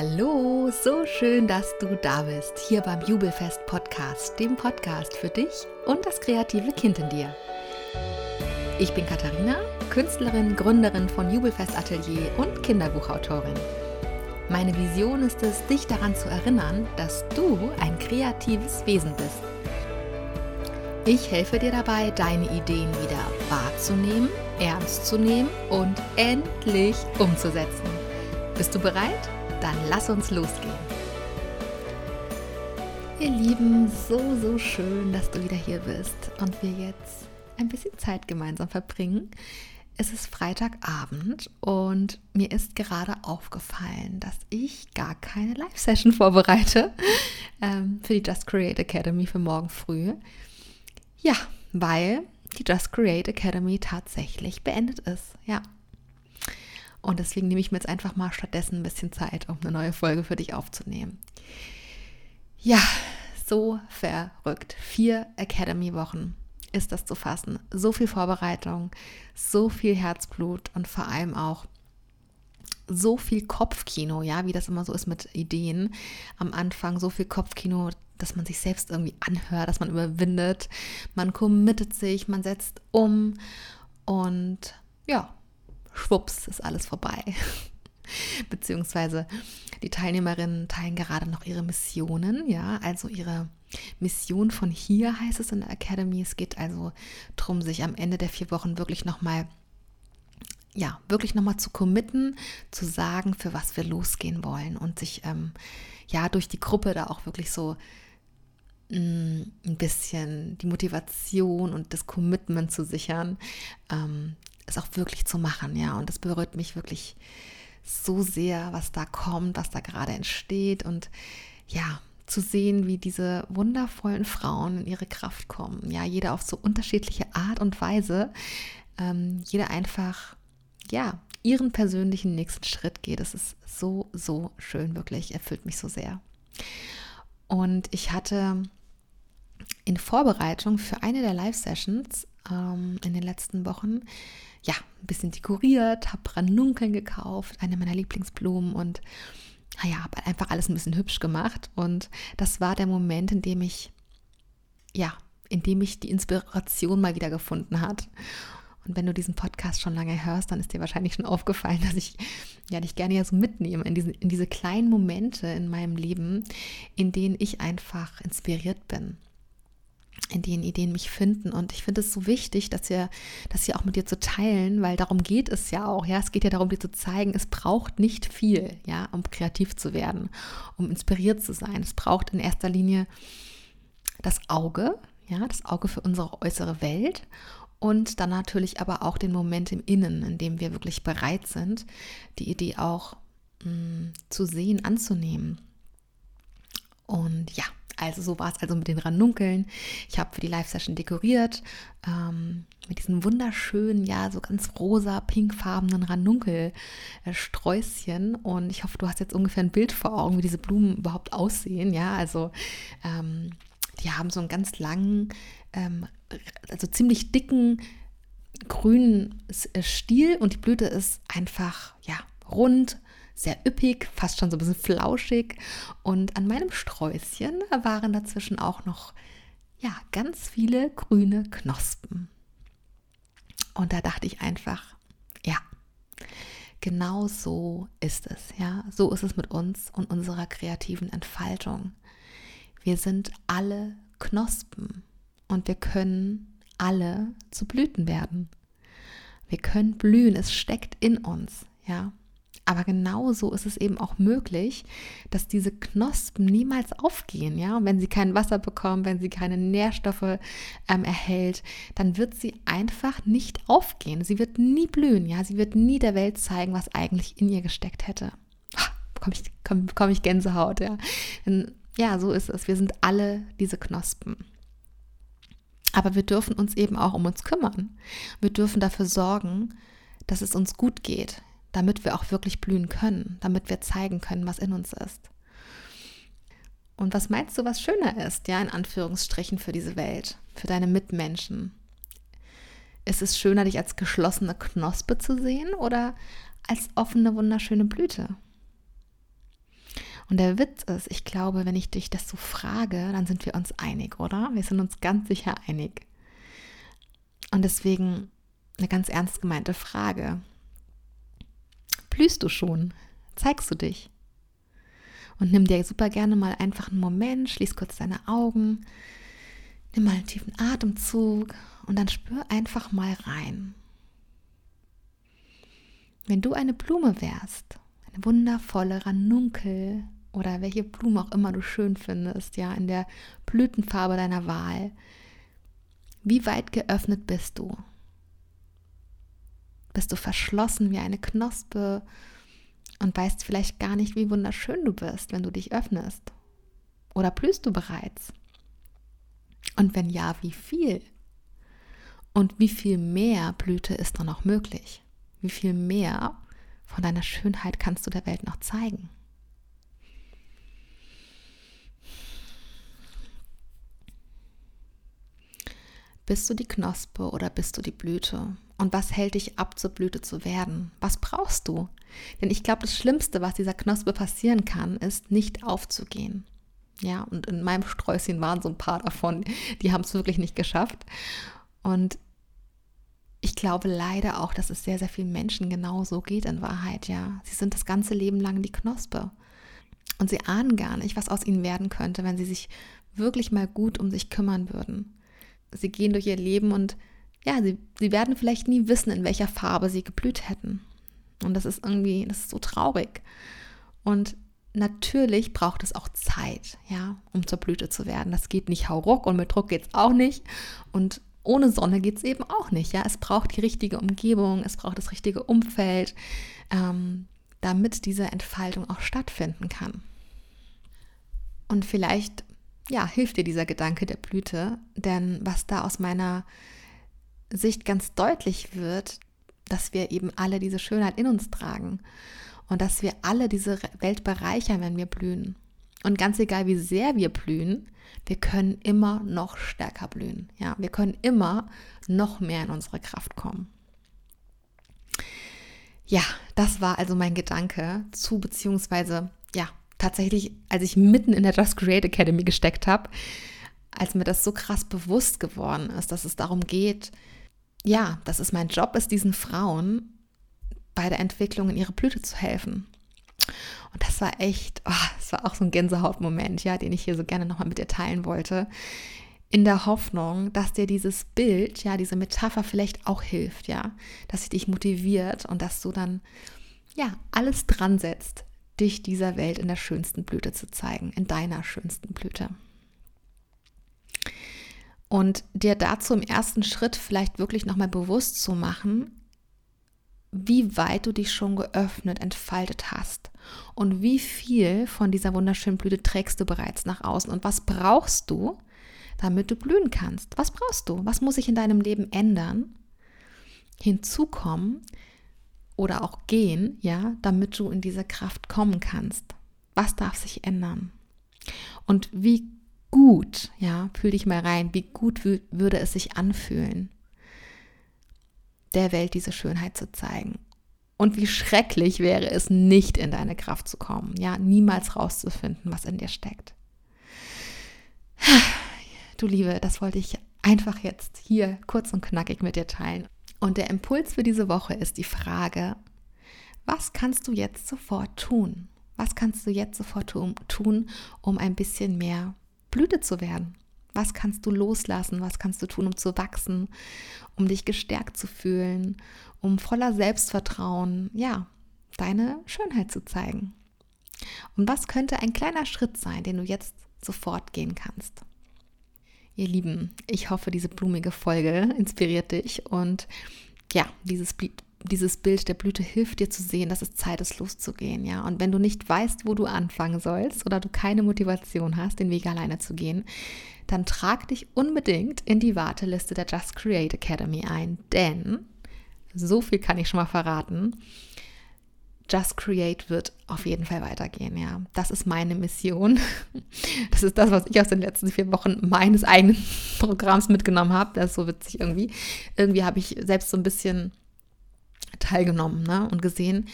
[0.00, 5.66] Hallo, so schön, dass du da bist, hier beim Jubelfest Podcast, dem Podcast für dich
[5.84, 7.36] und das kreative Kind in dir.
[8.78, 9.56] Ich bin Katharina,
[9.90, 13.52] Künstlerin, Gründerin von Jubelfest Atelier und Kinderbuchautorin.
[14.48, 19.42] Meine Vision ist es, dich daran zu erinnern, dass du ein kreatives Wesen bist.
[21.04, 24.30] Ich helfe dir dabei, deine Ideen wieder wahrzunehmen,
[24.60, 27.84] ernst zu nehmen und endlich umzusetzen.
[28.56, 29.28] Bist du bereit?
[29.60, 30.72] Dann lass uns losgehen.
[33.18, 37.28] Ihr Lieben, so, so schön, dass du wieder hier bist und wir jetzt
[37.58, 39.30] ein bisschen Zeit gemeinsam verbringen.
[39.98, 46.94] Es ist Freitagabend und mir ist gerade aufgefallen, dass ich gar keine Live-Session vorbereite
[47.60, 50.14] ähm, für die Just Create Academy für morgen früh.
[51.20, 51.34] Ja,
[51.74, 52.22] weil
[52.58, 55.34] die Just Create Academy tatsächlich beendet ist.
[55.44, 55.60] Ja,
[57.02, 59.92] und deswegen nehme ich mir jetzt einfach mal stattdessen ein bisschen Zeit, um eine neue
[59.92, 61.18] Folge für dich aufzunehmen.
[62.58, 62.80] Ja,
[63.46, 64.76] so verrückt.
[64.78, 66.36] Vier Academy-Wochen
[66.72, 67.58] ist das zu fassen.
[67.72, 68.90] So viel Vorbereitung,
[69.34, 71.66] so viel Herzblut und vor allem auch
[72.86, 75.94] so viel Kopfkino, ja, wie das immer so ist mit Ideen.
[76.38, 80.68] Am Anfang so viel Kopfkino, dass man sich selbst irgendwie anhört, dass man überwindet.
[81.14, 83.34] Man committet sich, man setzt um
[84.04, 84.74] und
[85.06, 85.34] ja,
[86.00, 87.22] schwupps ist alles vorbei.
[88.50, 89.26] Beziehungsweise
[89.82, 93.48] die Teilnehmerinnen teilen gerade noch ihre Missionen, ja, also ihre
[94.00, 96.20] Mission von hier heißt es in der Academy.
[96.20, 96.92] Es geht also
[97.36, 99.46] darum, sich am Ende der vier Wochen wirklich nochmal,
[100.74, 102.36] ja, wirklich nochmal zu committen,
[102.70, 105.52] zu sagen, für was wir losgehen wollen und sich, ähm,
[106.08, 107.76] ja, durch die Gruppe da auch wirklich so
[108.88, 113.38] mm, ein bisschen die Motivation und das Commitment zu sichern,
[113.90, 114.34] ähm,
[114.70, 115.98] es auch wirklich zu machen, ja.
[115.98, 117.16] Und das berührt mich wirklich
[117.84, 121.10] so sehr, was da kommt, was da gerade entsteht und
[121.68, 125.90] ja, zu sehen, wie diese wundervollen Frauen in ihre Kraft kommen.
[125.90, 128.32] Ja, jeder auf so unterschiedliche Art und Weise.
[128.98, 130.36] Ähm, jeder einfach,
[130.90, 133.20] ja, ihren persönlichen nächsten Schritt geht.
[133.20, 135.34] Das ist so, so schön, wirklich.
[135.34, 136.20] Erfüllt mich so sehr.
[137.48, 138.62] Und ich hatte
[139.84, 144.02] in Vorbereitung für eine der Live-Sessions ähm, in den letzten Wochen
[144.62, 149.00] ja, ein bisschen dekoriert, habe Ranunkeln gekauft, eine meiner Lieblingsblumen und
[149.82, 151.70] naja, habe einfach alles ein bisschen hübsch gemacht.
[151.74, 153.92] Und das war der Moment, in dem ich,
[154.94, 155.14] ja,
[155.48, 158.08] in dem ich die Inspiration mal wieder gefunden hat.
[158.86, 161.94] Und wenn du diesen Podcast schon lange hörst, dann ist dir wahrscheinlich schon aufgefallen, dass
[161.94, 162.16] ich
[162.70, 166.44] ja dich gerne ja so mitnehme in diese, in diese kleinen Momente in meinem Leben,
[166.96, 169.16] in denen ich einfach inspiriert bin
[170.28, 171.52] in denen Ideen mich finden.
[171.52, 173.10] Und ich finde es so wichtig, dass wir
[173.48, 176.06] das hier auch mit dir zu teilen, weil darum geht es ja auch.
[176.06, 179.76] Ja, es geht ja darum, dir zu zeigen, es braucht nicht viel, ja, um kreativ
[179.76, 180.30] zu werden,
[180.76, 181.82] um inspiriert zu sein.
[181.82, 183.06] Es braucht in erster Linie
[184.22, 184.98] das Auge,
[185.28, 187.22] ja, das Auge für unsere äußere Welt
[187.80, 191.86] und dann natürlich aber auch den Moment im Innen, in dem wir wirklich bereit sind,
[192.38, 193.16] die Idee auch
[193.64, 195.60] mh, mm, zu sehen, anzunehmen.
[197.06, 197.64] Und ja,
[198.00, 199.66] also so war es also mit den Ranunkeln.
[200.08, 201.62] Ich habe für die Live-Session dekoriert
[202.06, 208.36] ähm, mit diesen wunderschönen, ja, so ganz rosa, pinkfarbenen Ranunkelsträußchen.
[208.36, 211.32] Und ich hoffe, du hast jetzt ungefähr ein Bild vor Augen, wie diese Blumen überhaupt
[211.32, 211.92] aussehen.
[211.92, 212.50] Ja, also
[213.04, 213.50] ähm,
[214.02, 215.28] die haben so einen ganz langen,
[215.72, 216.06] ähm,
[216.70, 217.80] also ziemlich dicken
[218.68, 222.14] grünen äh, Stiel und die Blüte ist einfach, ja,
[222.50, 222.98] rund,
[223.42, 225.56] sehr üppig, fast schon so ein bisschen flauschig.
[226.02, 229.14] Und an meinem Sträußchen waren dazwischen auch noch
[229.78, 232.28] ja, ganz viele grüne Knospen.
[233.72, 234.94] Und da dachte ich einfach,
[235.44, 235.56] ja,
[236.82, 241.92] genau so ist es, ja, so ist es mit uns und unserer kreativen Entfaltung.
[242.82, 245.02] Wir sind alle Knospen
[245.48, 248.50] und wir können alle zu Blüten werden.
[249.48, 252.12] Wir können blühen, es steckt in uns, ja.
[252.66, 254.84] Aber genauso ist es eben auch möglich,
[255.30, 257.76] dass diese Knospen niemals aufgehen, ja.
[257.76, 260.38] Und wenn sie kein Wasser bekommen, wenn sie keine Nährstoffe
[260.88, 261.62] ähm, erhält,
[261.94, 264.22] dann wird sie einfach nicht aufgehen.
[264.22, 265.42] Sie wird nie blühen, ja.
[265.42, 268.32] Sie wird nie der Welt zeigen, was eigentlich in ihr gesteckt hätte.
[269.14, 270.96] Bekomme ich, komm, bekomme ich Gänsehaut, ja.
[271.46, 272.68] Denn, ja, so ist es.
[272.68, 274.36] Wir sind alle diese Knospen.
[275.92, 277.98] Aber wir dürfen uns eben auch um uns kümmern.
[278.40, 279.74] Wir dürfen dafür sorgen,
[280.28, 281.42] dass es uns gut geht
[281.72, 285.30] damit wir auch wirklich blühen können, damit wir zeigen können, was in uns ist.
[286.96, 290.86] Und was meinst du, was schöner ist, ja, in Anführungsstrichen für diese Welt, für deine
[290.86, 291.74] Mitmenschen?
[293.06, 296.14] Ist es schöner, dich als geschlossene Knospe zu sehen oder
[296.68, 298.36] als offene, wunderschöne Blüte?
[300.28, 303.54] Und der Witz ist, ich glaube, wenn ich dich das so frage, dann sind wir
[303.54, 304.50] uns einig, oder?
[304.52, 306.06] Wir sind uns ganz sicher einig.
[307.50, 308.30] Und deswegen
[308.78, 310.40] eine ganz ernst gemeinte Frage.
[312.10, 312.92] Blühst du schon?
[313.36, 314.10] Zeigst du dich?
[315.38, 318.84] Und nimm dir super gerne mal einfach einen Moment, schließ kurz deine Augen,
[319.94, 321.54] nimm mal einen tiefen Atemzug
[321.86, 323.74] und dann spür einfach mal rein.
[326.26, 327.78] Wenn du eine Blume wärst,
[328.12, 333.06] eine wundervolle Ranunkel, oder welche Blume auch immer du schön findest, ja, in der
[333.46, 334.92] Blütenfarbe deiner Wahl.
[336.22, 337.76] Wie weit geöffnet bist du?
[339.92, 342.02] Bist du verschlossen wie eine Knospe
[343.00, 346.22] und weißt vielleicht gar nicht, wie wunderschön du bist, wenn du dich öffnest?
[347.14, 348.32] Oder blühst du bereits?
[349.76, 351.02] Und wenn ja, wie viel?
[352.32, 355.02] Und wie viel mehr Blüte ist da noch möglich?
[355.40, 356.36] Wie viel mehr
[356.84, 359.08] von deiner Schönheit kannst du der Welt noch zeigen?
[366.26, 368.56] Bist du die Knospe oder bist du die Blüte?
[368.80, 370.90] Und was hält dich ab, zur Blüte zu werden?
[371.00, 371.88] Was brauchst du?
[372.40, 376.44] Denn ich glaube, das Schlimmste, was dieser Knospe passieren kann, ist nicht aufzugehen.
[377.00, 379.44] Ja, und in meinem Sträußchen waren so ein paar davon,
[379.82, 381.06] die haben es wirklich nicht geschafft.
[381.82, 382.18] Und
[383.40, 387.40] ich glaube leider auch, dass es sehr, sehr vielen Menschen genauso geht in Wahrheit, ja.
[387.44, 389.30] Sie sind das ganze Leben lang die Knospe.
[390.18, 392.68] Und sie ahnen gar nicht, was aus ihnen werden könnte, wenn sie sich
[393.14, 395.14] wirklich mal gut um sich kümmern würden
[395.78, 396.96] sie gehen durch ihr Leben und
[397.44, 400.80] ja, sie, sie werden vielleicht nie wissen, in welcher Farbe sie geblüht hätten.
[401.44, 403.22] Und das ist irgendwie, das ist so traurig.
[404.04, 404.36] Und
[404.74, 408.30] natürlich braucht es auch Zeit, ja, um zur Blüte zu werden.
[408.30, 410.44] Das geht nicht hauruck und mit Druck geht es auch nicht.
[410.92, 413.02] Und ohne Sonne geht es eben auch nicht, ja.
[413.04, 416.14] Es braucht die richtige Umgebung, es braucht das richtige Umfeld,
[416.70, 417.26] ähm,
[417.62, 420.02] damit diese Entfaltung auch stattfinden kann.
[421.68, 422.44] Und vielleicht
[422.90, 426.44] ja, hilft dir dieser Gedanke der Blüte, denn was da aus meiner
[427.52, 429.20] Sicht ganz deutlich wird,
[429.68, 432.00] dass wir eben alle diese Schönheit in uns tragen
[432.68, 435.56] und dass wir alle diese Welt bereichern, wenn wir blühen.
[436.02, 437.88] Und ganz egal, wie sehr wir blühen,
[438.26, 440.48] wir können immer noch stärker blühen.
[440.58, 441.68] Ja, wir können immer
[442.08, 443.68] noch mehr in unsere Kraft kommen.
[446.06, 446.22] Ja,
[446.54, 449.68] das war also mein Gedanke zu, beziehungsweise, ja,
[449.98, 453.10] tatsächlich, als ich mitten in der Just Create Academy gesteckt habe,
[453.90, 457.12] als mir das so krass bewusst geworden ist, dass es darum geht,
[457.84, 460.18] ja, dass es mein Job ist, diesen Frauen
[460.94, 462.86] bei der Entwicklung in ihre Blüte zu helfen.
[463.92, 467.16] Und das war echt, oh, das war auch so ein Gänsehautmoment, ja, den ich hier
[467.16, 468.68] so gerne nochmal mit dir teilen wollte.
[469.50, 473.92] In der Hoffnung, dass dir dieses Bild, ja, diese Metapher vielleicht auch hilft, ja,
[474.28, 476.20] dass sie dich motiviert und dass du dann,
[476.94, 478.44] ja, alles dran setzt,
[478.78, 482.50] dich dieser Welt in der schönsten Blüte zu zeigen, in deiner schönsten Blüte.
[485.10, 489.20] Und dir dazu im ersten Schritt vielleicht wirklich nochmal bewusst zu machen,
[490.32, 493.30] wie weit du dich schon geöffnet, entfaltet hast
[493.74, 498.30] und wie viel von dieser wunderschönen Blüte trägst du bereits nach außen und was brauchst
[498.30, 498.56] du,
[499.18, 500.38] damit du blühen kannst?
[500.38, 501.04] Was brauchst du?
[501.04, 502.76] Was muss sich in deinem Leben ändern?
[503.82, 504.82] Hinzukommen,
[505.80, 509.24] oder auch gehen, ja, damit du in diese Kraft kommen kannst.
[509.74, 510.92] Was darf sich ändern?
[511.86, 512.44] Und wie
[512.90, 516.90] gut, ja, fühl dich mal rein, wie gut würde es sich anfühlen,
[518.74, 520.38] der Welt diese Schönheit zu zeigen.
[520.96, 525.86] Und wie schrecklich wäre es, nicht in deine Kraft zu kommen, ja, niemals rauszufinden, was
[525.86, 526.54] in dir steckt.
[529.16, 533.06] Du Liebe, das wollte ich einfach jetzt hier kurz und knackig mit dir teilen.
[533.38, 535.76] Und der Impuls für diese Woche ist die Frage,
[536.66, 538.68] was kannst du jetzt sofort tun?
[538.96, 540.14] Was kannst du jetzt sofort
[540.48, 540.90] tun,
[541.22, 542.34] um ein bisschen mehr
[542.70, 543.56] Blüte zu werden?
[543.92, 545.20] Was kannst du loslassen?
[545.20, 546.68] Was kannst du tun, um zu wachsen,
[547.36, 548.96] um dich gestärkt zu fühlen,
[549.40, 551.46] um voller Selbstvertrauen, ja,
[551.96, 553.52] deine Schönheit zu zeigen?
[554.56, 556.74] Und was könnte ein kleiner Schritt sein, den du jetzt
[557.04, 558.22] sofort gehen kannst?
[559.36, 563.08] Ihr Lieben, ich hoffe, diese blumige Folge inspiriert dich und
[563.72, 564.34] ja, dieses,
[564.82, 568.26] dieses Bild der Blüte hilft dir zu sehen, dass es Zeit ist, loszugehen, ja.
[568.26, 572.10] Und wenn du nicht weißt, wo du anfangen sollst oder du keine Motivation hast, den
[572.10, 573.04] Weg alleine zu gehen,
[573.66, 578.46] dann trag dich unbedingt in die Warteliste der Just Create Academy ein, denn
[579.14, 580.76] so viel kann ich schon mal verraten.
[582.10, 584.62] Just Create wird auf jeden Fall weitergehen, ja.
[584.72, 585.98] Das ist meine Mission.
[586.90, 589.36] Das ist das, was ich aus den letzten vier Wochen meines eigenen
[589.78, 590.90] Programms mitgenommen habe.
[590.94, 591.92] Das ist so witzig irgendwie.
[592.36, 593.92] Irgendwie habe ich selbst so ein bisschen
[595.00, 595.88] teilgenommen ne?
[595.90, 596.48] und gesehen,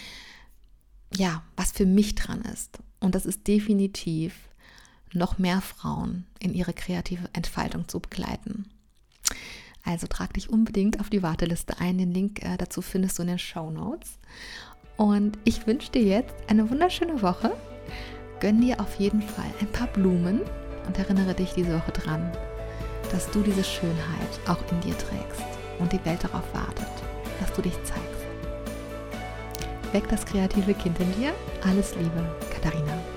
[1.14, 2.78] ja, was für mich dran ist.
[3.00, 4.48] Und das ist definitiv
[5.12, 8.66] noch mehr Frauen in ihre kreative Entfaltung zu begleiten.
[9.84, 11.98] Also trag dich unbedingt auf die Warteliste ein.
[11.98, 14.18] Den Link äh, dazu findest du in den Show Notes.
[14.96, 17.52] Und ich wünsche dir jetzt eine wunderschöne Woche.
[18.40, 20.40] Gönn dir auf jeden Fall ein paar Blumen
[20.86, 22.32] und erinnere dich diese Woche dran,
[23.12, 25.42] dass du diese Schönheit auch in dir trägst
[25.78, 26.88] und die Welt darauf wartet,
[27.40, 28.15] dass du dich zeigst.
[29.92, 31.32] Weck das kreative Kind in dir.
[31.64, 33.15] Alles Liebe, Katharina.